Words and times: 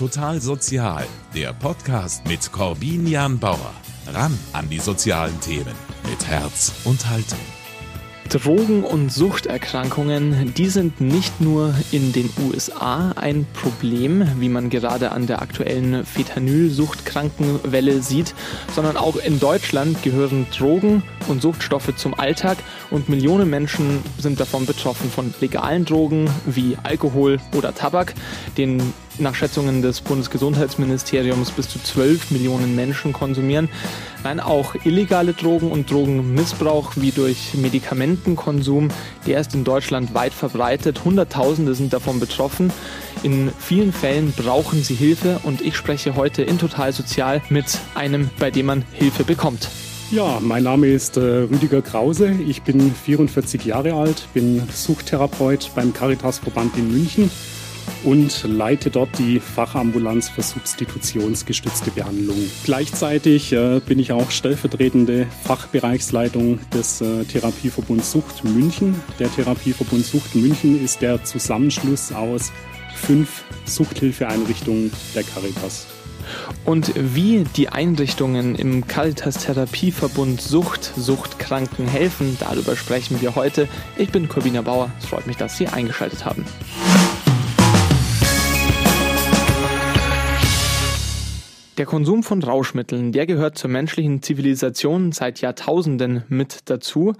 Total 0.00 0.40
Sozial, 0.40 1.04
der 1.34 1.52
Podcast 1.52 2.26
mit 2.26 2.50
Corbinian 2.50 3.38
Bauer. 3.38 3.74
Ran 4.06 4.32
an 4.54 4.66
die 4.70 4.78
sozialen 4.78 5.38
Themen 5.42 5.74
mit 6.08 6.26
Herz 6.26 6.72
und 6.84 7.06
Haltung. 7.10 7.38
Drogen- 8.30 8.84
und 8.84 9.12
Suchterkrankungen, 9.12 10.54
die 10.54 10.68
sind 10.68 11.02
nicht 11.02 11.42
nur 11.42 11.74
in 11.92 12.12
den 12.12 12.30
USA 12.38 13.12
ein 13.16 13.44
Problem, 13.52 14.26
wie 14.38 14.48
man 14.48 14.70
gerade 14.70 15.12
an 15.12 15.26
der 15.26 15.42
aktuellen 15.42 16.06
Fentanyl-Suchtkrankenwelle 16.06 18.00
sieht, 18.00 18.34
sondern 18.74 18.96
auch 18.96 19.16
in 19.16 19.38
Deutschland 19.38 20.02
gehören 20.02 20.46
Drogen 20.56 21.02
und 21.28 21.42
Suchtstoffe 21.42 21.94
zum 21.96 22.18
Alltag 22.18 22.56
und 22.90 23.10
Millionen 23.10 23.50
Menschen 23.50 24.02
sind 24.16 24.40
davon 24.40 24.64
betroffen 24.64 25.10
von 25.10 25.34
legalen 25.42 25.84
Drogen 25.84 26.30
wie 26.46 26.78
Alkohol 26.84 27.38
oder 27.54 27.74
Tabak, 27.74 28.14
den 28.56 28.94
nach 29.18 29.34
Schätzungen 29.34 29.82
des 29.82 30.00
Bundesgesundheitsministeriums 30.00 31.50
bis 31.50 31.68
zu 31.68 31.78
12 31.78 32.30
Millionen 32.30 32.74
Menschen 32.74 33.12
konsumieren. 33.12 33.68
Nein, 34.22 34.40
auch 34.40 34.74
illegale 34.84 35.32
Drogen 35.32 35.70
und 35.70 35.90
Drogenmissbrauch 35.90 36.92
wie 36.96 37.10
durch 37.10 37.54
Medikamentenkonsum, 37.54 38.88
der 39.26 39.40
ist 39.40 39.54
in 39.54 39.64
Deutschland 39.64 40.14
weit 40.14 40.34
verbreitet. 40.34 41.04
Hunderttausende 41.04 41.74
sind 41.74 41.92
davon 41.92 42.20
betroffen. 42.20 42.72
In 43.22 43.50
vielen 43.58 43.92
Fällen 43.92 44.32
brauchen 44.32 44.82
sie 44.82 44.94
Hilfe 44.94 45.40
und 45.42 45.60
ich 45.60 45.76
spreche 45.76 46.16
heute 46.16 46.42
in 46.42 46.58
Total 46.58 46.92
Sozial 46.92 47.42
mit 47.50 47.78
einem, 47.94 48.30
bei 48.38 48.50
dem 48.50 48.66
man 48.66 48.84
Hilfe 48.92 49.24
bekommt. 49.24 49.68
Ja, 50.10 50.38
mein 50.40 50.64
Name 50.64 50.88
ist 50.88 51.16
äh, 51.16 51.20
Rüdiger 51.20 51.82
Krause. 51.82 52.32
Ich 52.46 52.62
bin 52.62 52.92
44 52.92 53.64
Jahre 53.64 53.94
alt, 53.94 54.26
bin 54.34 54.60
Suchttherapeut 54.68 55.70
beim 55.76 55.92
Caritas-Verband 55.92 56.76
in 56.76 56.90
München 56.90 57.30
und 58.04 58.44
leite 58.44 58.90
dort 58.90 59.10
die 59.18 59.40
Fachambulanz 59.40 60.28
für 60.28 60.42
substitutionsgestützte 60.42 61.90
Behandlung. 61.90 62.36
Gleichzeitig 62.64 63.52
äh, 63.52 63.80
bin 63.80 63.98
ich 63.98 64.12
auch 64.12 64.30
stellvertretende 64.30 65.26
Fachbereichsleitung 65.44 66.58
des 66.72 67.00
äh, 67.00 67.24
Therapieverbunds 67.24 68.12
Sucht 68.12 68.44
München. 68.44 69.00
Der 69.18 69.32
Therapieverbund 69.32 70.04
Sucht 70.04 70.34
München 70.34 70.82
ist 70.82 71.02
der 71.02 71.24
Zusammenschluss 71.24 72.12
aus 72.12 72.52
fünf 72.94 73.44
Suchthilfeeinrichtungen 73.64 74.92
der 75.14 75.22
Caritas. 75.22 75.86
Und 76.64 76.92
wie 76.96 77.44
die 77.56 77.68
Einrichtungen 77.68 78.54
im 78.54 78.86
Caritas 78.86 79.38
Therapieverbund 79.38 80.40
Sucht, 80.40 80.92
Suchtkranken 80.96 81.86
helfen, 81.88 82.36
darüber 82.38 82.76
sprechen 82.76 83.20
wir 83.20 83.34
heute. 83.34 83.68
Ich 83.96 84.10
bin 84.10 84.28
Corbina 84.28 84.62
Bauer. 84.62 84.90
Es 85.00 85.06
freut 85.06 85.26
mich, 85.26 85.36
dass 85.36 85.56
Sie 85.56 85.66
eingeschaltet 85.66 86.24
haben. 86.24 86.44
Der 91.80 91.86
Konsum 91.86 92.22
von 92.22 92.42
Rauschmitteln, 92.42 93.10
der 93.10 93.24
gehört 93.24 93.56
zur 93.56 93.70
menschlichen 93.70 94.20
Zivilisation 94.20 95.12
seit 95.12 95.40
Jahrtausenden 95.40 96.24
mit 96.28 96.68
dazu. 96.68 97.14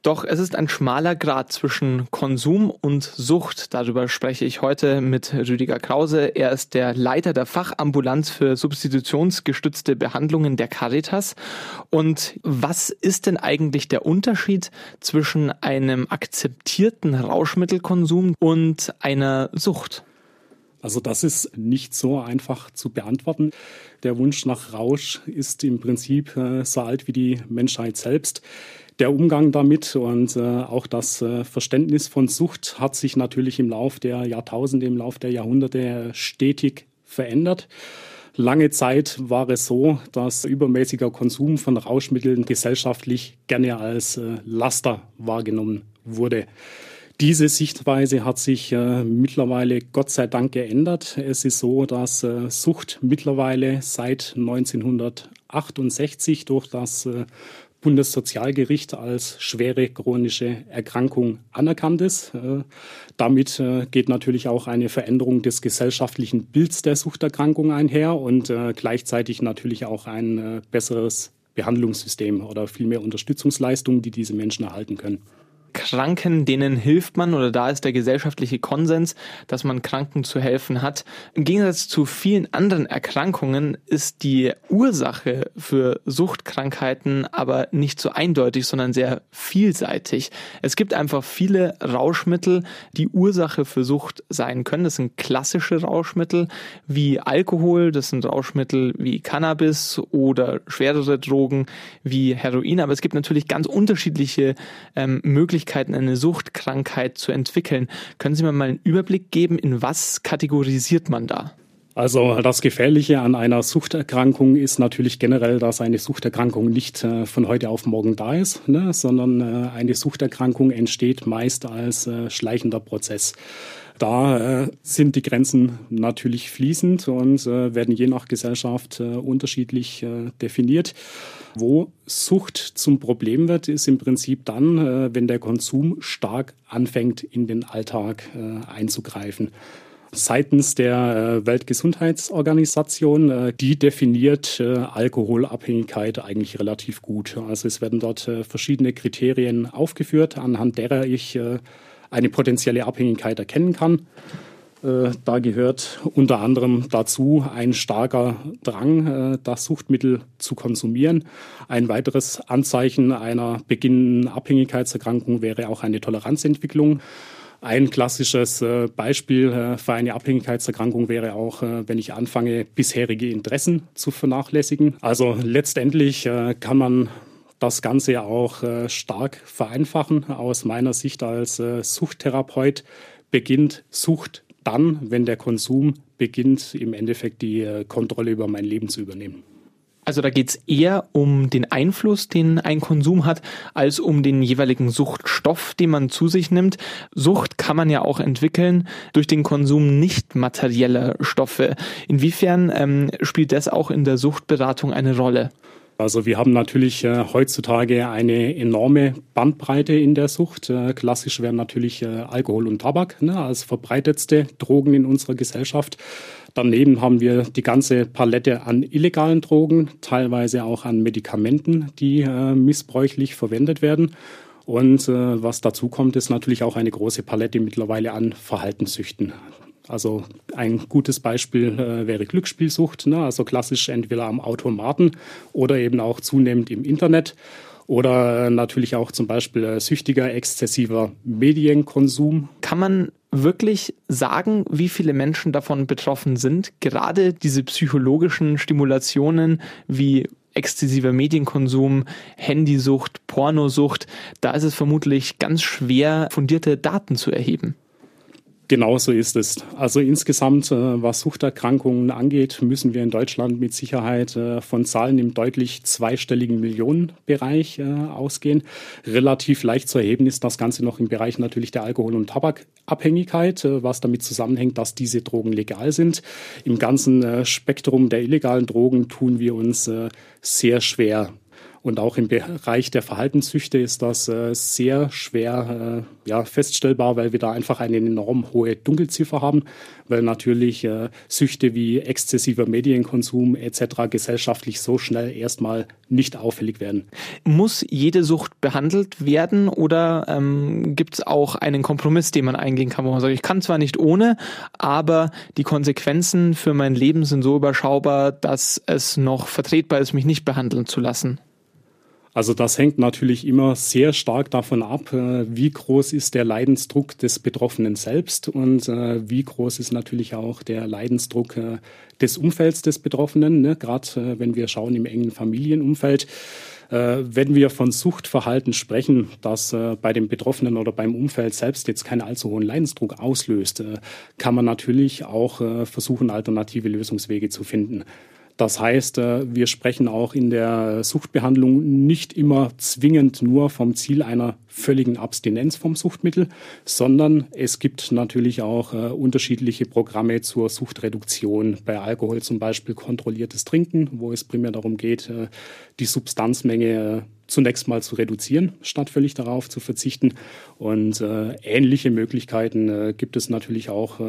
Doch 0.00 0.24
es 0.24 0.38
ist 0.38 0.56
ein 0.56 0.70
schmaler 0.70 1.14
Grad 1.14 1.52
zwischen 1.52 2.10
Konsum 2.10 2.70
und 2.70 3.02
Sucht. 3.04 3.74
Darüber 3.74 4.08
spreche 4.08 4.46
ich 4.46 4.62
heute 4.62 5.02
mit 5.02 5.34
Rüdiger 5.34 5.78
Krause. 5.78 6.28
Er 6.28 6.50
ist 6.50 6.72
der 6.72 6.94
Leiter 6.94 7.34
der 7.34 7.44
Fachambulanz 7.44 8.30
für 8.30 8.56
substitutionsgestützte 8.56 9.96
Behandlungen 9.96 10.56
der 10.56 10.68
Caritas. 10.68 11.34
Und 11.90 12.40
was 12.42 12.88
ist 12.88 13.26
denn 13.26 13.36
eigentlich 13.36 13.88
der 13.88 14.06
Unterschied 14.06 14.70
zwischen 15.00 15.50
einem 15.60 16.06
akzeptierten 16.08 17.14
Rauschmittelkonsum 17.14 18.34
und 18.38 18.94
einer 19.00 19.50
Sucht? 19.52 20.04
Also 20.82 21.00
das 21.00 21.24
ist 21.24 21.56
nicht 21.56 21.94
so 21.94 22.20
einfach 22.20 22.70
zu 22.70 22.90
beantworten. 22.90 23.50
Der 24.02 24.16
Wunsch 24.18 24.46
nach 24.46 24.72
Rausch 24.72 25.20
ist 25.26 25.62
im 25.64 25.78
Prinzip 25.78 26.36
äh, 26.36 26.64
so 26.64 26.82
alt 26.82 27.06
wie 27.06 27.12
die 27.12 27.38
Menschheit 27.48 27.96
selbst. 27.96 28.42
Der 28.98 29.12
Umgang 29.12 29.52
damit 29.52 29.96
und 29.96 30.36
äh, 30.36 30.40
auch 30.40 30.86
das 30.86 31.22
äh, 31.22 31.44
Verständnis 31.44 32.08
von 32.08 32.28
Sucht 32.28 32.78
hat 32.78 32.94
sich 32.96 33.16
natürlich 33.16 33.58
im 33.58 33.70
Lauf 33.70 33.98
der 34.00 34.26
Jahrtausende, 34.26 34.86
im 34.86 34.96
Lauf 34.96 35.18
der 35.18 35.30
Jahrhunderte 35.30 36.10
stetig 36.12 36.86
verändert. 37.04 37.68
Lange 38.36 38.70
Zeit 38.70 39.16
war 39.20 39.48
es 39.50 39.66
so, 39.66 39.98
dass 40.12 40.44
übermäßiger 40.44 41.10
Konsum 41.10 41.58
von 41.58 41.76
Rauschmitteln 41.76 42.44
gesellschaftlich 42.44 43.36
gerne 43.48 43.78
als 43.78 44.20
Laster 44.44 45.02
wahrgenommen 45.18 45.82
wurde. 46.04 46.46
Diese 47.20 47.48
Sichtweise 47.50 48.24
hat 48.24 48.38
sich 48.38 48.72
äh, 48.72 49.04
mittlerweile 49.04 49.80
Gott 49.80 50.08
sei 50.08 50.26
Dank 50.26 50.52
geändert. 50.52 51.18
Es 51.18 51.44
ist 51.44 51.58
so, 51.58 51.84
dass 51.84 52.22
äh, 52.22 52.48
Sucht 52.48 52.98
mittlerweile 53.02 53.82
seit 53.82 54.32
1968 54.38 56.46
durch 56.46 56.68
das 56.68 57.04
äh, 57.04 57.26
Bundessozialgericht 57.82 58.94
als 58.94 59.36
schwere 59.38 59.90
chronische 59.90 60.64
Erkrankung 60.70 61.40
anerkannt 61.52 62.00
ist. 62.00 62.34
Äh, 62.34 62.62
damit 63.18 63.60
äh, 63.60 63.84
geht 63.90 64.08
natürlich 64.08 64.48
auch 64.48 64.66
eine 64.66 64.88
Veränderung 64.88 65.42
des 65.42 65.60
gesellschaftlichen 65.60 66.46
Bilds 66.46 66.80
der 66.80 66.96
Suchterkrankung 66.96 67.70
einher 67.70 68.18
und 68.18 68.48
äh, 68.48 68.72
gleichzeitig 68.74 69.42
natürlich 69.42 69.84
auch 69.84 70.06
ein 70.06 70.62
besseres 70.70 71.32
Behandlungssystem 71.54 72.46
oder 72.46 72.66
viel 72.66 72.86
mehr 72.86 73.02
Unterstützungsleistungen, 73.02 74.00
die 74.00 74.10
diese 74.10 74.32
Menschen 74.32 74.64
erhalten 74.64 74.96
können. 74.96 75.18
Kranken, 75.72 76.44
denen 76.44 76.76
hilft 76.76 77.16
man 77.16 77.34
oder 77.34 77.50
da 77.50 77.70
ist 77.70 77.84
der 77.84 77.92
gesellschaftliche 77.92 78.58
Konsens, 78.58 79.14
dass 79.46 79.64
man 79.64 79.82
Kranken 79.82 80.24
zu 80.24 80.40
helfen 80.40 80.82
hat. 80.82 81.04
Im 81.34 81.44
Gegensatz 81.44 81.88
zu 81.88 82.04
vielen 82.04 82.52
anderen 82.52 82.86
Erkrankungen 82.86 83.78
ist 83.86 84.22
die 84.22 84.52
Ursache 84.68 85.50
für 85.56 86.00
Suchtkrankheiten 86.04 87.26
aber 87.32 87.68
nicht 87.72 88.00
so 88.00 88.10
eindeutig, 88.10 88.66
sondern 88.66 88.92
sehr 88.92 89.22
vielseitig. 89.30 90.30
Es 90.62 90.76
gibt 90.76 90.94
einfach 90.94 91.24
viele 91.24 91.76
Rauschmittel, 91.82 92.64
die 92.92 93.08
Ursache 93.08 93.64
für 93.64 93.84
Sucht 93.84 94.22
sein 94.28 94.64
können. 94.64 94.84
Das 94.84 94.96
sind 94.96 95.16
klassische 95.16 95.80
Rauschmittel 95.80 96.48
wie 96.86 97.20
Alkohol, 97.20 97.92
das 97.92 98.10
sind 98.10 98.26
Rauschmittel 98.26 98.94
wie 98.98 99.20
Cannabis 99.20 100.00
oder 100.10 100.60
schwerere 100.66 101.18
Drogen 101.18 101.66
wie 102.02 102.34
Heroin. 102.34 102.80
Aber 102.80 102.92
es 102.92 103.00
gibt 103.00 103.14
natürlich 103.14 103.48
ganz 103.48 103.66
unterschiedliche 103.66 104.54
ähm, 104.96 105.20
Möglichkeiten, 105.24 105.59
Möglichkeiten, 105.60 105.94
eine 105.94 106.16
Suchtkrankheit 106.16 107.18
zu 107.18 107.32
entwickeln. 107.32 107.88
Können 108.18 108.34
Sie 108.34 108.42
mir 108.42 108.52
mal 108.52 108.70
einen 108.70 108.80
Überblick 108.82 109.30
geben, 109.30 109.58
in 109.58 109.82
was 109.82 110.22
kategorisiert 110.22 111.10
man 111.10 111.26
da? 111.26 111.52
Also 111.94 112.40
das 112.40 112.62
Gefährliche 112.62 113.20
an 113.20 113.34
einer 113.34 113.62
Suchterkrankung 113.62 114.56
ist 114.56 114.78
natürlich 114.78 115.18
generell, 115.18 115.58
dass 115.58 115.82
eine 115.82 115.98
Suchterkrankung 115.98 116.70
nicht 116.70 117.04
äh, 117.04 117.26
von 117.26 117.46
heute 117.46 117.68
auf 117.68 117.84
morgen 117.84 118.16
da 118.16 118.32
ist, 118.34 118.68
ne, 118.68 118.94
sondern 118.94 119.40
äh, 119.40 119.68
eine 119.76 119.94
Suchterkrankung 119.94 120.70
entsteht 120.70 121.26
meist 121.26 121.66
als 121.66 122.06
äh, 122.06 122.30
schleichender 122.30 122.80
Prozess. 122.80 123.34
Da 123.98 124.66
sind 124.82 125.14
die 125.14 125.20
Grenzen 125.20 125.78
natürlich 125.90 126.50
fließend 126.50 127.06
und 127.08 127.44
werden 127.44 127.94
je 127.94 128.06
nach 128.06 128.28
Gesellschaft 128.28 128.98
unterschiedlich 128.98 130.06
definiert. 130.40 130.94
Wo 131.54 131.92
Sucht 132.06 132.56
zum 132.56 133.00
Problem 133.00 133.48
wird, 133.48 133.68
ist 133.68 133.88
im 133.88 133.98
Prinzip 133.98 134.44
dann, 134.44 134.78
äh, 134.78 135.14
wenn 135.14 135.26
der 135.26 135.38
Konsum 135.38 135.96
stark 136.00 136.54
anfängt, 136.68 137.22
in 137.22 137.46
den 137.46 137.64
Alltag 137.64 138.24
äh, 138.34 138.70
einzugreifen. 138.70 139.50
Seitens 140.12 140.74
der 140.74 141.46
Weltgesundheitsorganisation, 141.46 143.52
die 143.60 143.78
definiert 143.78 144.60
Alkoholabhängigkeit 144.60 146.18
eigentlich 146.18 146.58
relativ 146.58 147.00
gut. 147.00 147.36
Also 147.36 147.68
es 147.68 147.80
werden 147.80 148.00
dort 148.00 148.28
verschiedene 148.42 148.92
Kriterien 148.92 149.66
aufgeführt, 149.66 150.36
anhand 150.36 150.78
derer 150.78 151.06
ich 151.06 151.38
eine 152.10 152.28
potenzielle 152.28 152.86
Abhängigkeit 152.86 153.38
erkennen 153.38 153.72
kann. 153.72 154.06
Äh, 154.82 155.10
da 155.24 155.38
gehört 155.38 156.00
unter 156.14 156.40
anderem 156.40 156.86
dazu 156.90 157.44
ein 157.54 157.72
starker 157.72 158.36
Drang, 158.62 159.06
äh, 159.34 159.38
das 159.42 159.64
Suchtmittel 159.64 160.20
zu 160.38 160.54
konsumieren. 160.54 161.24
Ein 161.68 161.88
weiteres 161.88 162.40
Anzeichen 162.48 163.12
einer 163.12 163.58
beginnenden 163.68 164.28
Abhängigkeitserkrankung 164.28 165.42
wäre 165.42 165.68
auch 165.68 165.82
eine 165.82 166.00
Toleranzentwicklung. 166.00 167.00
Ein 167.60 167.90
klassisches 167.90 168.62
äh, 168.62 168.88
Beispiel 168.88 169.76
für 169.76 169.92
eine 169.92 170.14
Abhängigkeitserkrankung 170.14 171.10
wäre 171.10 171.34
auch, 171.34 171.60
wenn 171.60 171.98
ich 171.98 172.14
anfange, 172.14 172.64
bisherige 172.64 173.28
Interessen 173.28 173.82
zu 173.92 174.10
vernachlässigen. 174.10 174.96
Also 175.02 175.36
letztendlich 175.42 176.24
kann 176.60 176.78
man 176.78 177.10
das 177.58 177.82
Ganze 177.82 178.22
auch 178.22 178.62
stark 178.88 179.42
vereinfachen. 179.44 180.30
Aus 180.30 180.64
meiner 180.64 180.94
Sicht 180.94 181.22
als 181.22 181.56
Suchttherapeut 181.82 182.82
beginnt 183.30 183.84
Sucht 183.90 184.42
dann, 184.64 184.98
wenn 185.10 185.24
der 185.24 185.36
Konsum 185.36 185.94
beginnt, 186.18 186.74
im 186.74 186.94
Endeffekt 186.94 187.42
die 187.42 187.60
äh, 187.62 187.84
Kontrolle 187.84 188.30
über 188.30 188.48
mein 188.48 188.64
Leben 188.64 188.88
zu 188.88 189.00
übernehmen. 189.00 189.42
Also 190.04 190.22
da 190.22 190.30
geht 190.30 190.48
es 190.48 190.56
eher 190.66 191.08
um 191.12 191.50
den 191.50 191.70
Einfluss, 191.70 192.28
den 192.28 192.58
ein 192.58 192.80
Konsum 192.80 193.26
hat, 193.26 193.42
als 193.74 194.00
um 194.00 194.22
den 194.22 194.42
jeweiligen 194.42 194.90
Suchtstoff, 194.90 195.74
den 195.74 195.90
man 195.90 196.08
zu 196.08 196.26
sich 196.26 196.50
nimmt. 196.50 196.78
Sucht 197.14 197.58
kann 197.58 197.76
man 197.76 197.90
ja 197.90 198.02
auch 198.02 198.18
entwickeln 198.18 198.88
durch 199.12 199.26
den 199.26 199.42
Konsum 199.42 200.00
nicht 200.00 200.34
materieller 200.34 201.16
Stoffe. 201.20 201.76
Inwiefern 202.08 202.72
ähm, 202.74 203.10
spielt 203.20 203.52
das 203.52 203.68
auch 203.68 203.90
in 203.90 204.04
der 204.04 204.16
Suchtberatung 204.16 204.92
eine 204.92 205.16
Rolle? 205.16 205.50
Also 206.00 206.26
wir 206.26 206.38
haben 206.38 206.52
natürlich 206.52 207.04
äh, 207.04 207.24
heutzutage 207.32 208.08
eine 208.08 208.56
enorme 208.56 209.14
Bandbreite 209.34 209.92
in 209.92 210.14
der 210.14 210.28
Sucht. 210.28 210.70
Äh, 210.70 210.94
klassisch 210.94 211.40
wären 211.40 211.56
natürlich 211.56 212.02
äh, 212.02 212.06
Alkohol 212.06 212.66
und 212.66 212.80
Tabak 212.80 213.20
ne, 213.22 213.36
als 213.38 213.62
verbreitetste 213.62 214.46
Drogen 214.58 214.94
in 214.94 215.04
unserer 215.06 215.34
Gesellschaft. 215.34 215.98
Daneben 216.54 217.00
haben 217.00 217.20
wir 217.20 217.42
die 217.42 217.62
ganze 217.62 218.06
Palette 218.06 218.62
an 218.62 218.82
illegalen 218.82 219.40
Drogen, 219.40 219.90
teilweise 220.00 220.64
auch 220.64 220.84
an 220.84 221.02
Medikamenten, 221.02 221.92
die 221.98 222.22
äh, 222.22 222.54
missbräuchlich 222.54 223.34
verwendet 223.34 223.82
werden. 223.82 224.16
Und 224.66 225.08
äh, 225.08 225.42
was 225.42 225.60
dazu 225.60 225.88
kommt, 225.88 226.16
ist 226.16 226.30
natürlich 226.30 226.62
auch 226.62 226.76
eine 226.76 226.90
große 226.90 227.22
Palette 227.22 227.60
mittlerweile 227.60 228.12
an 228.12 228.32
Verhaltenssüchten. 228.32 229.32
Also 229.90 230.22
ein 230.54 230.78
gutes 230.88 231.18
Beispiel 231.18 231.78
äh, 231.78 232.06
wäre 232.06 232.24
Glücksspielsucht, 232.24 233.08
ne? 233.08 233.24
also 233.24 233.44
klassisch 233.44 233.88
entweder 233.88 234.26
am 234.26 234.40
Automaten 234.40 235.12
oder 235.52 235.78
eben 235.78 235.98
auch 235.98 236.20
zunehmend 236.20 236.70
im 236.70 236.84
Internet 236.84 237.34
oder 237.88 238.50
natürlich 238.50 238.94
auch 238.94 239.10
zum 239.10 239.26
Beispiel 239.26 239.64
äh, 239.64 239.80
süchtiger, 239.80 240.32
exzessiver 240.32 241.10
Medienkonsum. 241.24 242.48
Kann 242.60 242.78
man 242.78 243.12
wirklich 243.32 243.94
sagen, 244.06 244.64
wie 244.70 244.88
viele 244.88 245.12
Menschen 245.12 245.50
davon 245.50 245.88
betroffen 245.88 246.36
sind? 246.36 246.72
Gerade 246.78 247.32
diese 247.32 247.64
psychologischen 247.64 248.58
Stimulationen 248.58 249.60
wie 249.88 250.28
exzessiver 250.54 251.12
Medienkonsum, 251.12 252.04
Handysucht, 252.36 253.26
Pornosucht, 253.26 254.06
da 254.40 254.52
ist 254.52 254.64
es 254.64 254.74
vermutlich 254.76 255.40
ganz 255.40 255.60
schwer, 255.62 256.28
fundierte 256.30 256.76
Daten 256.76 257.16
zu 257.16 257.32
erheben. 257.32 257.74
Genau 258.70 258.98
so 258.98 259.10
ist 259.10 259.34
es. 259.34 259.56
Also 259.76 259.98
insgesamt, 259.98 260.70
äh, 260.70 261.02
was 261.02 261.18
Suchterkrankungen 261.18 262.12
angeht, 262.12 262.62
müssen 262.62 262.94
wir 262.94 263.02
in 263.02 263.10
Deutschland 263.10 263.58
mit 263.58 263.74
Sicherheit 263.74 264.36
äh, 264.36 264.60
von 264.60 264.84
Zahlen 264.84 265.18
im 265.18 265.34
deutlich 265.34 265.82
zweistelligen 265.82 266.60
Millionenbereich 266.60 267.80
äh, 267.80 267.82
ausgehen. 267.82 268.62
Relativ 269.04 269.64
leicht 269.64 269.88
zu 269.88 269.98
erheben 269.98 270.28
ist 270.28 270.44
das 270.44 270.56
Ganze 270.56 270.84
noch 270.84 271.00
im 271.00 271.08
Bereich 271.08 271.40
natürlich 271.40 271.72
der 271.72 271.82
Alkohol- 271.82 272.14
und 272.14 272.30
Tabakabhängigkeit, 272.30 273.64
was 273.64 274.00
damit 274.00 274.22
zusammenhängt, 274.22 274.78
dass 274.78 274.94
diese 274.94 275.22
Drogen 275.22 275.52
legal 275.52 275.90
sind. 275.90 276.22
Im 276.62 276.78
ganzen 276.78 277.44
Spektrum 277.44 278.08
der 278.08 278.22
illegalen 278.22 278.66
Drogen 278.66 279.08
tun 279.08 279.40
wir 279.40 279.56
uns 279.56 279.90
sehr 280.42 280.80
schwer. 280.80 281.32
Und 281.82 281.98
auch 281.98 282.18
im 282.18 282.28
Bereich 282.28 282.90
der 282.90 283.00
Verhaltenssüchte 283.00 283.78
ist 283.78 284.02
das 284.02 284.28
äh, 284.28 284.54
sehr 284.54 285.10
schwer 285.10 286.04
äh, 286.26 286.28
ja, 286.28 286.44
feststellbar, 286.44 287.16
weil 287.16 287.32
wir 287.32 287.38
da 287.38 287.52
einfach 287.52 287.80
eine 287.80 287.96
enorm 287.96 288.52
hohe 288.52 288.76
Dunkelziffer 288.76 289.40
haben, 289.40 289.64
weil 290.06 290.20
natürlich 290.20 290.84
äh, 290.84 291.08
Süchte 291.26 291.74
wie 291.74 292.00
exzessiver 292.00 292.66
Medienkonsum 292.66 293.56
etc. 293.56 294.10
gesellschaftlich 294.10 294.82
so 294.82 294.98
schnell 294.98 295.34
erstmal 295.34 295.88
nicht 296.10 296.36
auffällig 296.36 296.80
werden. 296.80 297.08
Muss 297.44 297.82
jede 297.88 298.24
Sucht 298.24 298.60
behandelt 298.60 299.24
werden 299.24 299.70
oder 299.70 300.26
ähm, 300.28 300.94
gibt 300.96 301.14
es 301.14 301.26
auch 301.26 301.54
einen 301.54 301.82
Kompromiss, 301.82 302.30
den 302.30 302.44
man 302.44 302.56
eingehen 302.56 302.90
kann, 302.90 303.06
wo 303.06 303.10
man 303.10 303.20
sagt, 303.20 303.32
ich 303.32 303.42
kann 303.42 303.62
zwar 303.62 303.78
nicht 303.78 303.98
ohne, 303.98 304.36
aber 304.76 305.30
die 305.56 305.62
Konsequenzen 305.62 306.52
für 306.52 306.74
mein 306.74 306.94
Leben 306.94 307.24
sind 307.24 307.40
so 307.40 307.56
überschaubar, 307.56 308.32
dass 308.32 308.82
es 308.84 309.16
noch 309.16 309.46
vertretbar 309.48 310.00
ist, 310.00 310.12
mich 310.12 310.26
nicht 310.26 310.44
behandeln 310.44 310.84
zu 310.84 311.00
lassen? 311.00 311.40
Also 312.32 312.54
das 312.54 312.78
hängt 312.78 312.98
natürlich 312.98 313.44
immer 313.44 313.74
sehr 313.74 314.12
stark 314.12 314.52
davon 314.52 314.84
ab, 314.84 315.12
äh, 315.12 315.44
wie 315.48 315.70
groß 315.70 316.12
ist 316.12 316.34
der 316.34 316.44
Leidensdruck 316.44 317.18
des 317.18 317.40
Betroffenen 317.40 317.96
selbst 317.96 318.48
und 318.48 318.88
äh, 318.88 319.28
wie 319.28 319.42
groß 319.42 319.80
ist 319.80 319.92
natürlich 319.92 320.36
auch 320.36 320.62
der 320.62 320.86
Leidensdruck 320.86 321.56
äh, 321.56 321.78
des 322.20 322.38
Umfelds 322.38 322.82
des 322.82 323.00
Betroffenen, 323.00 323.62
ne? 323.62 323.74
gerade 323.74 324.38
wenn 324.38 324.54
wir 324.54 324.68
schauen 324.68 324.94
im 324.94 325.06
engen 325.06 325.30
Familienumfeld. 325.30 326.26
Wenn 326.90 327.54
wir 327.54 327.70
von 327.70 327.92
Suchtverhalten 327.92 328.72
sprechen, 328.72 329.28
das 329.42 329.74
bei 330.02 330.12
dem 330.12 330.26
Betroffenen 330.26 330.76
oder 330.76 330.90
beim 330.90 331.14
Umfeld 331.14 331.54
selbst 331.54 331.86
jetzt 331.86 332.04
keinen 332.04 332.20
allzu 332.20 332.50
hohen 332.50 332.64
Leidensdruck 332.64 333.20
auslöst, 333.20 333.84
kann 334.38 334.56
man 334.56 334.64
natürlich 334.64 335.24
auch 335.24 335.86
versuchen, 335.86 336.30
alternative 336.30 336.88
Lösungswege 336.88 337.48
zu 337.48 337.62
finden. 337.62 338.04
Das 338.60 338.78
heißt, 338.78 339.16
äh, 339.16 339.54
wir 339.54 339.66
sprechen 339.66 340.06
auch 340.06 340.34
in 340.34 340.50
der 340.50 341.02
Suchtbehandlung 341.02 342.04
nicht 342.04 342.34
immer 342.34 342.70
zwingend 342.76 343.40
nur 343.40 343.70
vom 343.70 343.94
Ziel 343.94 344.22
einer 344.22 344.58
völligen 344.66 345.16
Abstinenz 345.16 345.76
vom 345.76 345.96
Suchtmittel, 345.96 346.46
sondern 346.84 347.46
es 347.52 347.78
gibt 347.78 348.12
natürlich 348.12 348.60
auch 348.60 348.92
äh, 348.92 349.12
unterschiedliche 349.12 349.86
Programme 349.86 350.42
zur 350.42 350.68
Suchtreduktion. 350.68 351.78
Bei 351.86 352.00
Alkohol 352.00 352.42
zum 352.42 352.58
Beispiel 352.58 352.94
kontrolliertes 352.94 353.64
Trinken, 353.64 354.10
wo 354.12 354.30
es 354.30 354.44
primär 354.44 354.72
darum 354.72 354.98
geht, 354.98 355.30
äh, 355.30 355.48
die 355.98 356.04
Substanzmenge 356.04 357.24
zunächst 357.46 357.88
mal 357.88 358.02
zu 358.02 358.14
reduzieren, 358.14 358.74
statt 358.82 359.08
völlig 359.08 359.32
darauf 359.32 359.70
zu 359.70 359.80
verzichten. 359.80 360.34
Und 360.78 361.20
ähnliche 361.20 362.12
Möglichkeiten 362.12 363.16
gibt 363.16 363.36
es 363.36 363.50
natürlich 363.50 363.90
auch 363.90 364.20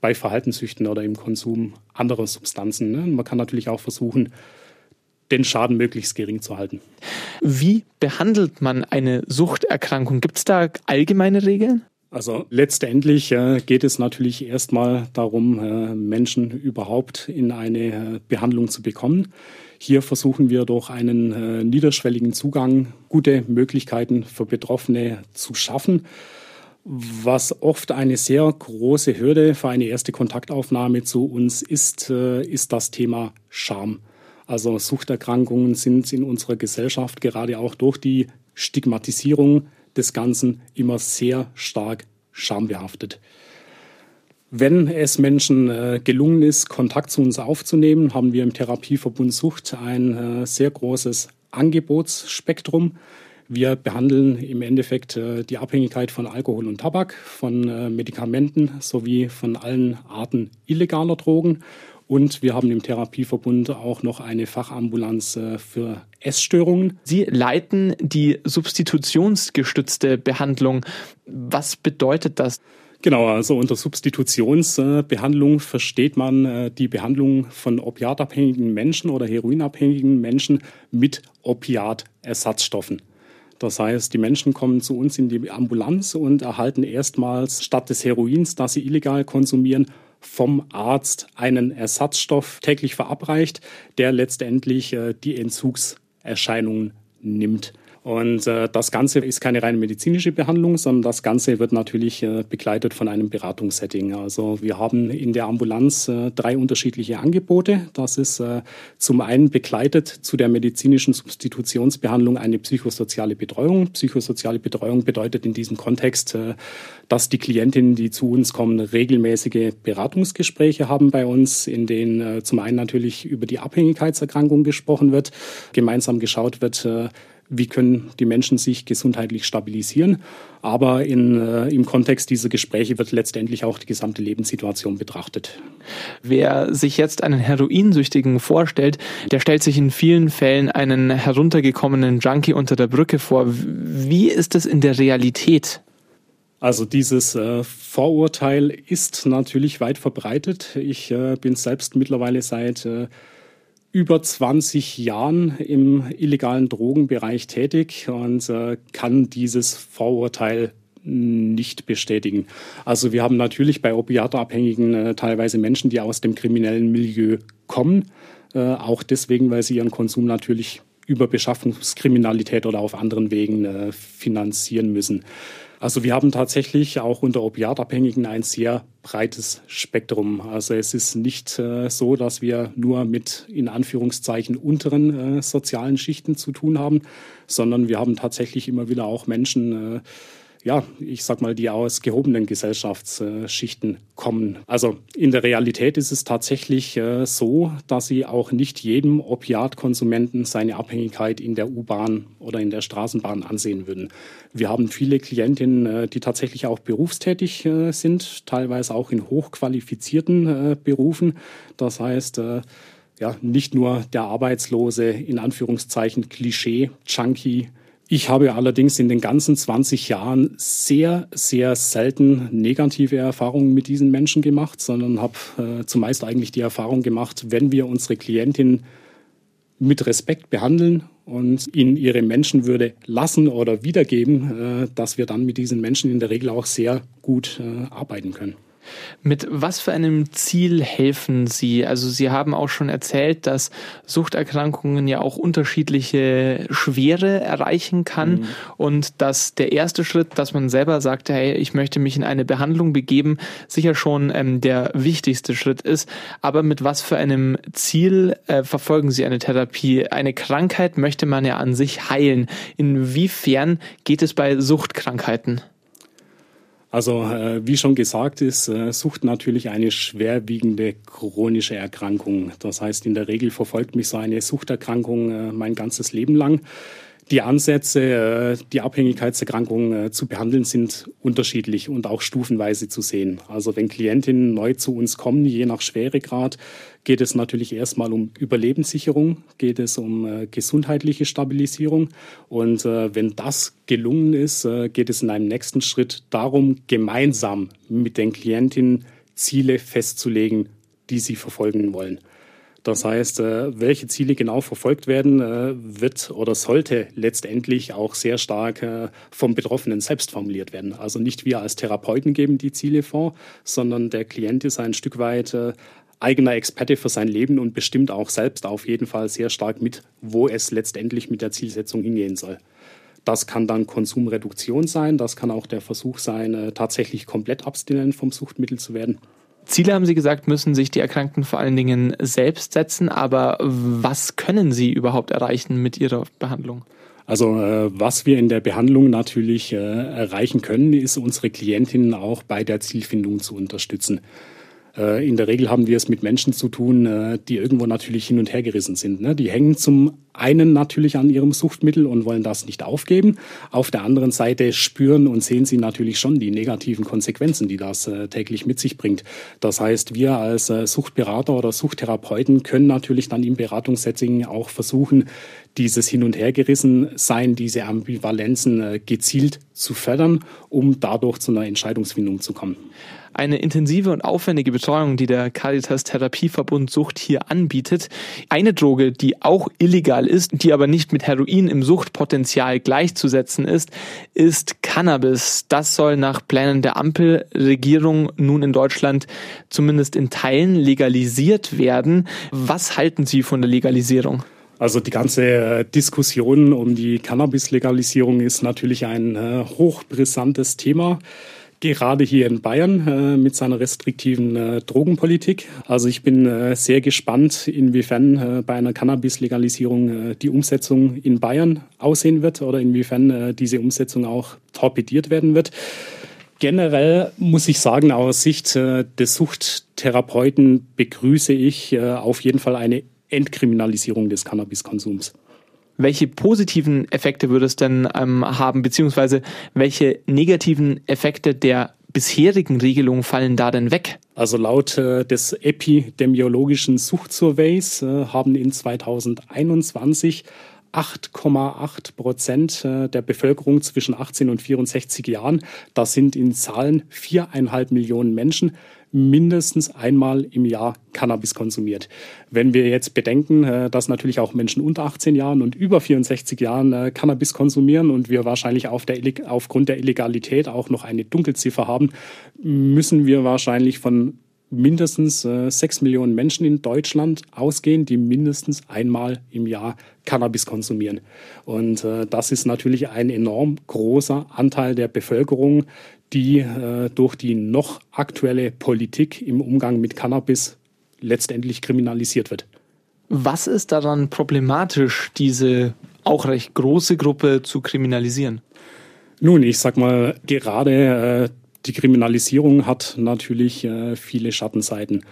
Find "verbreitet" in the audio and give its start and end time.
149.96-150.74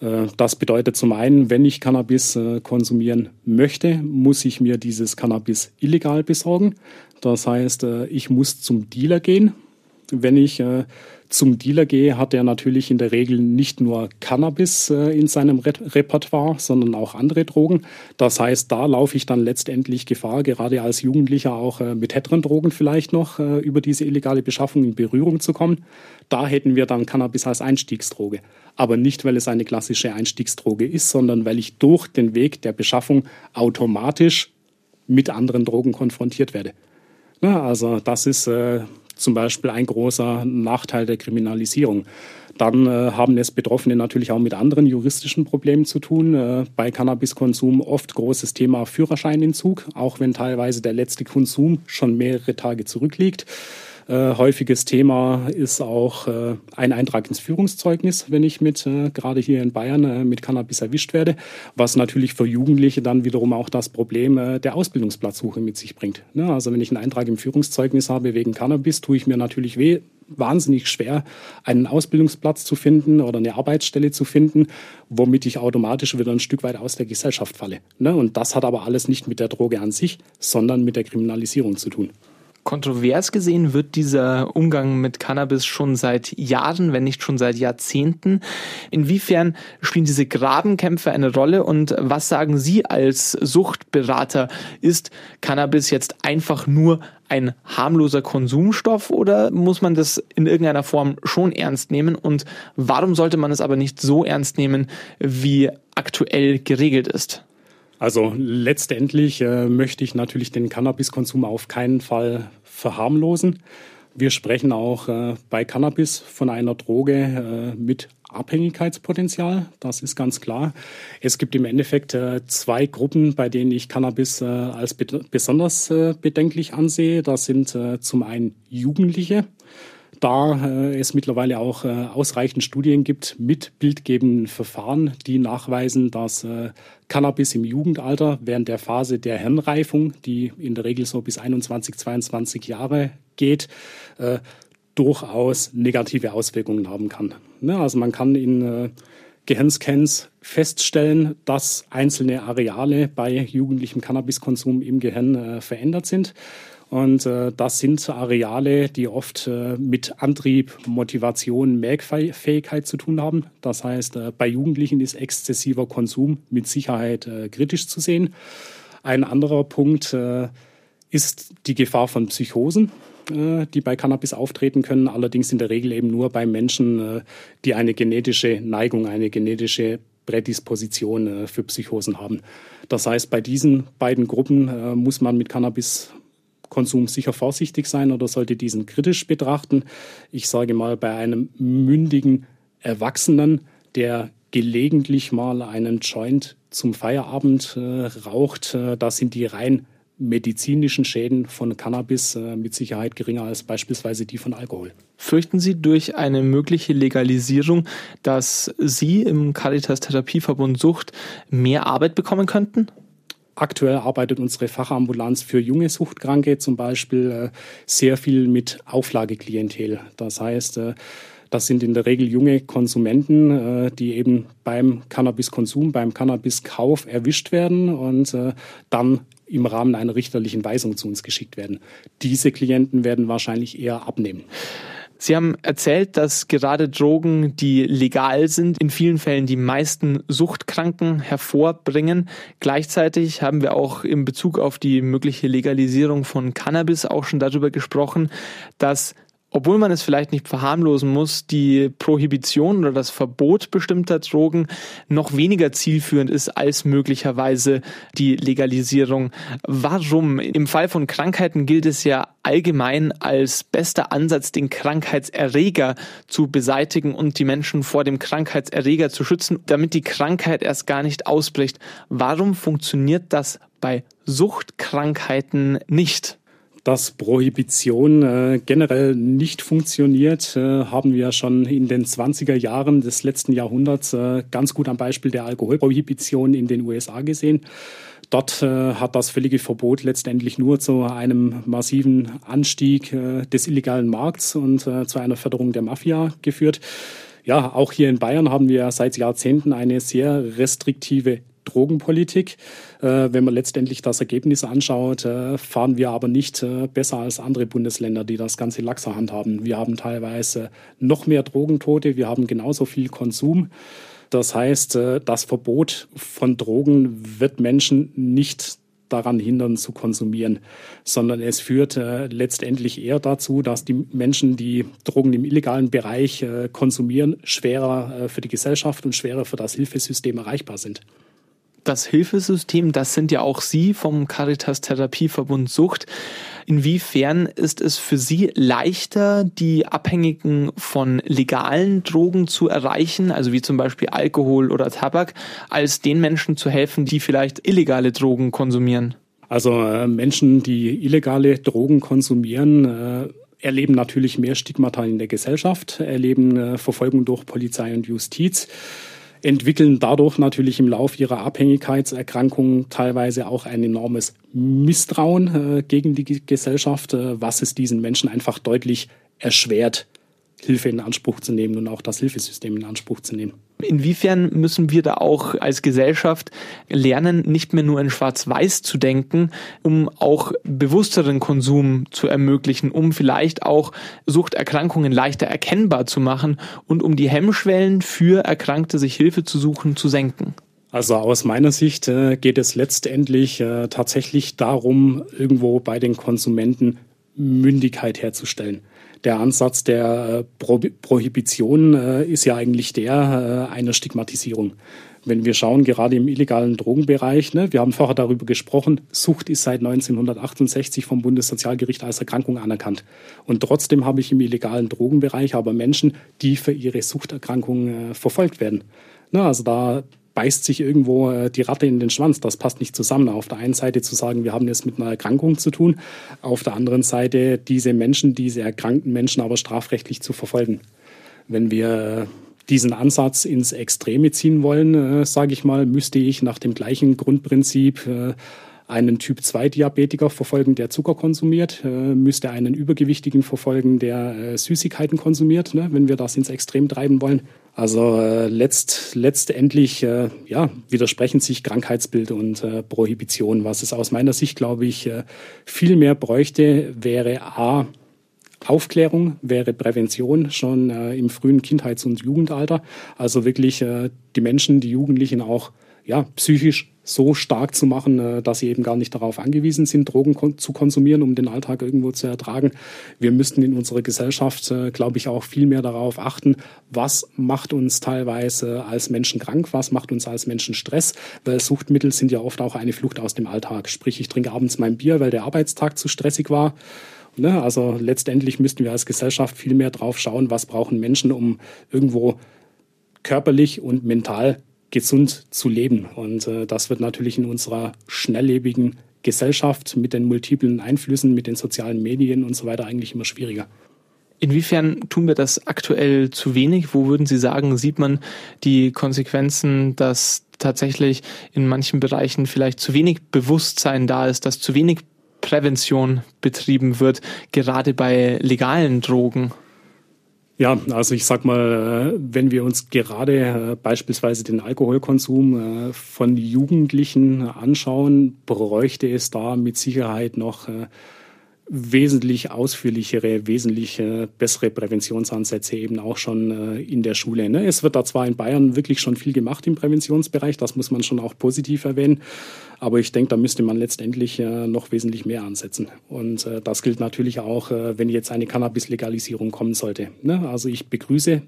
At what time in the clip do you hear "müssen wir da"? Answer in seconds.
374.54-375.14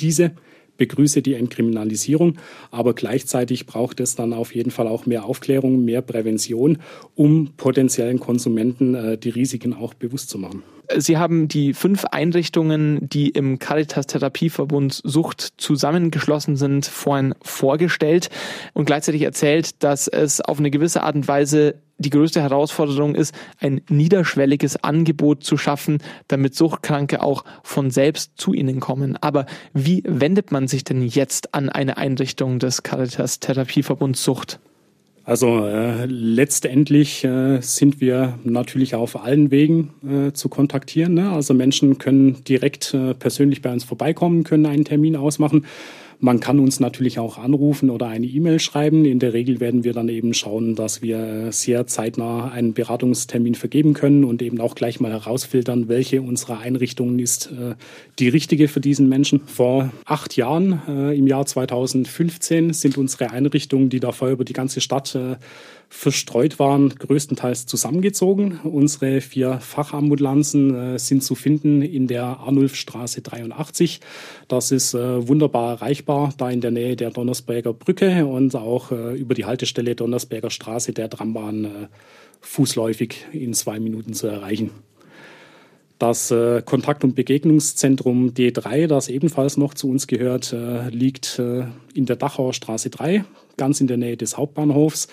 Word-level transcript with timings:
diese 0.00 0.32
begrüße 0.76 1.22
die 1.22 1.34
Entkriminalisierung, 1.34 2.36
aber 2.70 2.94
gleichzeitig 2.94 3.66
braucht 3.66 4.00
es 4.00 4.14
dann 4.14 4.32
auf 4.32 4.54
jeden 4.54 4.70
Fall 4.70 4.88
auch 4.88 5.06
mehr 5.06 5.24
Aufklärung, 5.24 5.84
mehr 5.84 6.02
Prävention, 6.02 6.78
um 7.14 7.52
potenziellen 7.56 8.20
Konsumenten 8.20 8.94
äh, 8.94 9.18
die 9.18 9.30
Risiken 9.30 9.72
auch 9.74 9.94
bewusst 9.94 10.30
zu 10.30 10.38
machen. 10.38 10.62
Sie 10.96 11.18
haben 11.18 11.48
die 11.48 11.72
fünf 11.72 12.04
Einrichtungen, 12.06 13.08
die 13.08 13.28
im 13.28 13.58
Caritas 13.58 14.06
Therapieverbund 14.06 15.00
Sucht 15.04 15.54
zusammengeschlossen 15.56 16.56
sind, 16.56 16.86
vorhin 16.86 17.34
vorgestellt 17.42 18.30
und 18.74 18.84
gleichzeitig 18.84 19.22
erzählt, 19.22 19.82
dass 19.82 20.08
es 20.08 20.40
auf 20.40 20.58
eine 20.58 20.70
gewisse 20.70 21.02
Art 21.02 21.14
und 21.14 21.26
Weise 21.28 21.76
die 21.98 22.10
größte 22.10 22.40
Herausforderung 22.40 23.14
ist, 23.14 23.34
ein 23.60 23.80
niederschwelliges 23.88 24.82
Angebot 24.82 25.44
zu 25.44 25.56
schaffen, 25.56 25.98
damit 26.28 26.54
Suchtkranke 26.54 27.22
auch 27.22 27.44
von 27.62 27.90
selbst 27.90 28.32
zu 28.36 28.52
ihnen 28.52 28.80
kommen. 28.80 29.16
Aber 29.20 29.46
wie 29.72 30.02
wendet 30.06 30.50
man 30.50 30.66
sich 30.66 30.84
denn 30.84 31.02
jetzt 31.02 31.54
an 31.54 31.68
eine 31.68 31.96
Einrichtung 31.96 32.58
des 32.58 32.82
Caritas 32.82 33.40
Therapieverbunds 33.40 34.22
Sucht? 34.22 34.58
Also 35.26 35.64
äh, 35.64 36.04
letztendlich 36.04 37.24
äh, 37.24 37.60
sind 37.62 38.02
wir 38.02 38.38
natürlich 38.44 38.94
auf 38.94 39.24
allen 39.24 39.50
Wegen 39.50 39.94
äh, 40.06 40.32
zu 40.32 40.50
kontaktieren. 40.50 41.14
Ne? 41.14 41.30
Also 41.30 41.54
Menschen 41.54 41.96
können 41.96 42.44
direkt 42.44 42.92
äh, 42.92 43.14
persönlich 43.14 43.62
bei 43.62 43.72
uns 43.72 43.84
vorbeikommen, 43.84 44.44
können 44.44 44.66
einen 44.66 44.84
Termin 44.84 45.16
ausmachen. 45.16 45.64
Man 46.24 46.40
kann 46.40 46.58
uns 46.58 46.80
natürlich 46.80 47.18
auch 47.18 47.36
anrufen 47.36 47.90
oder 47.90 48.06
eine 48.06 48.24
E-Mail 48.24 48.58
schreiben. 48.58 49.04
In 49.04 49.18
der 49.18 49.34
Regel 49.34 49.60
werden 49.60 49.84
wir 49.84 49.92
dann 49.92 50.08
eben 50.08 50.32
schauen, 50.32 50.74
dass 50.74 51.02
wir 51.02 51.52
sehr 51.52 51.86
zeitnah 51.86 52.50
einen 52.50 52.72
Beratungstermin 52.72 53.54
vergeben 53.54 53.92
können 53.92 54.24
und 54.24 54.40
eben 54.40 54.58
auch 54.58 54.74
gleich 54.74 55.00
mal 55.00 55.12
herausfiltern, 55.12 55.86
welche 55.88 56.22
unserer 56.22 56.60
Einrichtungen 56.60 57.18
ist 57.18 57.52
äh, 57.52 57.74
die 58.18 58.30
richtige 58.30 58.68
für 58.68 58.80
diesen 58.80 59.06
Menschen. 59.06 59.42
Vor 59.44 59.92
acht 60.06 60.34
Jahren, 60.34 60.80
äh, 60.88 61.14
im 61.14 61.26
Jahr 61.26 61.44
2015, 61.44 62.72
sind 62.72 62.96
unsere 62.96 63.30
Einrichtungen, 63.30 63.90
die 63.90 64.00
davor 64.00 64.30
über 64.30 64.46
die 64.46 64.54
ganze 64.54 64.80
Stadt 64.80 65.14
äh, 65.14 65.36
verstreut 65.90 66.58
waren, 66.58 66.88
größtenteils 66.88 67.66
zusammengezogen. 67.66 68.60
Unsere 68.64 69.20
vier 69.20 69.60
Fachambulanzen 69.60 70.98
sind 70.98 71.22
zu 71.22 71.36
finden 71.36 71.82
in 71.82 72.08
der 72.08 72.24
Arnulfstraße 72.24 73.20
83. 73.20 74.00
Das 74.48 74.72
ist 74.72 74.94
wunderbar 74.94 75.74
erreichbar, 75.74 76.13
da 76.36 76.50
in 76.50 76.60
der 76.60 76.70
Nähe 76.70 76.96
der 76.96 77.10
Donnersberger 77.10 77.72
Brücke 77.72 78.26
und 78.26 78.54
auch 78.54 78.90
äh, 78.90 79.14
über 79.14 79.34
die 79.34 79.44
Haltestelle 79.44 79.94
Donnersberger 79.94 80.50
Straße 80.50 80.92
der 80.92 81.10
Trambahn 81.10 81.64
äh, 81.64 81.68
fußläufig 82.40 83.26
in 83.32 83.54
zwei 83.54 83.80
Minuten 83.80 84.14
zu 84.14 84.26
erreichen. 84.26 84.70
Das 85.98 86.30
äh, 86.30 86.62
Kontakt- 86.62 87.04
und 87.04 87.14
Begegnungszentrum 87.14 88.30
D3, 88.30 88.86
das 88.86 89.08
ebenfalls 89.08 89.56
noch 89.56 89.74
zu 89.74 89.88
uns 89.88 90.06
gehört, 90.06 90.52
äh, 90.52 90.88
liegt 90.90 91.40
in 91.94 92.06
der 92.06 92.16
Dachauer 92.16 92.52
Straße 92.52 92.90
3, 92.90 93.24
ganz 93.56 93.80
in 93.80 93.86
der 93.86 93.96
Nähe 93.96 94.16
des 94.16 94.36
Hauptbahnhofs. 94.36 95.08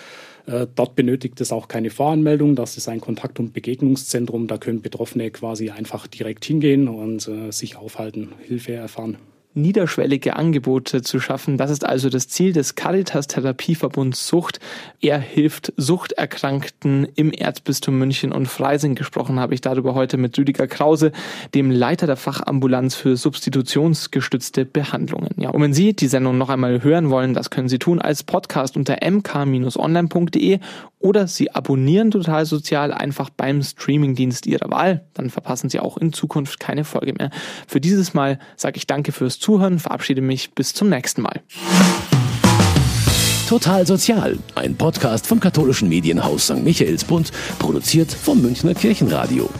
Äh, 0.46 0.66
dort 0.74 0.96
benötigt 0.96 1.40
es 1.40 1.52
auch 1.52 1.68
keine 1.68 1.90
Voranmeldung. 1.90 2.56
Das 2.56 2.76
ist 2.76 2.88
ein 2.88 3.00
Kontakt- 3.00 3.38
und 3.38 3.52
Begegnungszentrum. 3.52 4.46
Da 4.48 4.58
können 4.58 4.82
Betroffene 4.82 5.30
quasi 5.30 5.70
einfach 5.70 6.06
direkt 6.06 6.44
hingehen 6.44 6.88
und 6.88 7.28
äh, 7.28 7.52
sich 7.52 7.76
aufhalten, 7.76 8.30
Hilfe 8.46 8.72
erfahren 8.72 9.18
niederschwellige 9.54 10.36
Angebote 10.36 11.02
zu 11.02 11.20
schaffen. 11.20 11.58
Das 11.58 11.70
ist 11.70 11.84
also 11.84 12.08
das 12.08 12.28
Ziel 12.28 12.52
des 12.52 12.74
Caritas 12.74 13.26
Therapieverbunds 13.26 14.26
Sucht. 14.26 14.60
Er 15.00 15.18
hilft 15.18 15.72
Suchterkrankten 15.76 17.06
im 17.14 17.32
Erzbistum 17.32 17.98
München 17.98 18.32
und 18.32 18.46
Freising. 18.46 18.94
Gesprochen 18.94 19.38
habe 19.38 19.54
ich 19.54 19.60
darüber 19.60 19.94
heute 19.94 20.16
mit 20.16 20.38
Rüdiger 20.38 20.66
Krause, 20.66 21.12
dem 21.54 21.70
Leiter 21.70 22.06
der 22.06 22.16
Fachambulanz 22.16 22.94
für 22.94 23.16
substitutionsgestützte 23.16 24.64
Behandlungen. 24.64 25.30
Ja, 25.36 25.50
und 25.50 25.62
wenn 25.62 25.74
Sie 25.74 25.94
die 25.94 26.08
Sendung 26.08 26.38
noch 26.38 26.48
einmal 26.48 26.82
hören 26.82 27.10
wollen, 27.10 27.34
das 27.34 27.50
können 27.50 27.68
Sie 27.68 27.78
tun 27.78 28.00
als 28.00 28.22
Podcast 28.22 28.76
unter 28.76 28.98
mk-online.de 29.02 30.58
oder 31.02 31.26
Sie 31.26 31.50
abonnieren 31.54 32.10
Total 32.10 32.46
Sozial 32.46 32.92
einfach 32.92 33.30
beim 33.30 33.62
Streamingdienst 33.62 34.46
Ihrer 34.46 34.70
Wahl. 34.70 35.04
Dann 35.14 35.30
verpassen 35.30 35.68
Sie 35.68 35.80
auch 35.80 35.96
in 35.96 36.12
Zukunft 36.12 36.60
keine 36.60 36.84
Folge 36.84 37.12
mehr. 37.12 37.30
Für 37.66 37.80
dieses 37.80 38.14
Mal 38.14 38.38
sage 38.56 38.76
ich 38.76 38.86
danke 38.86 39.12
fürs 39.12 39.38
Zuhören, 39.38 39.78
verabschiede 39.78 40.20
mich 40.20 40.54
bis 40.54 40.74
zum 40.74 40.88
nächsten 40.88 41.22
Mal. 41.22 41.42
Total 43.48 43.86
Sozial, 43.86 44.38
ein 44.54 44.76
Podcast 44.76 45.26
vom 45.26 45.38
katholischen 45.38 45.88
Medienhaus 45.88 46.44
St. 46.46 46.64
Michaelsbund, 46.64 47.32
produziert 47.58 48.10
vom 48.10 48.40
Münchner 48.40 48.72
Kirchenradio. 48.72 49.50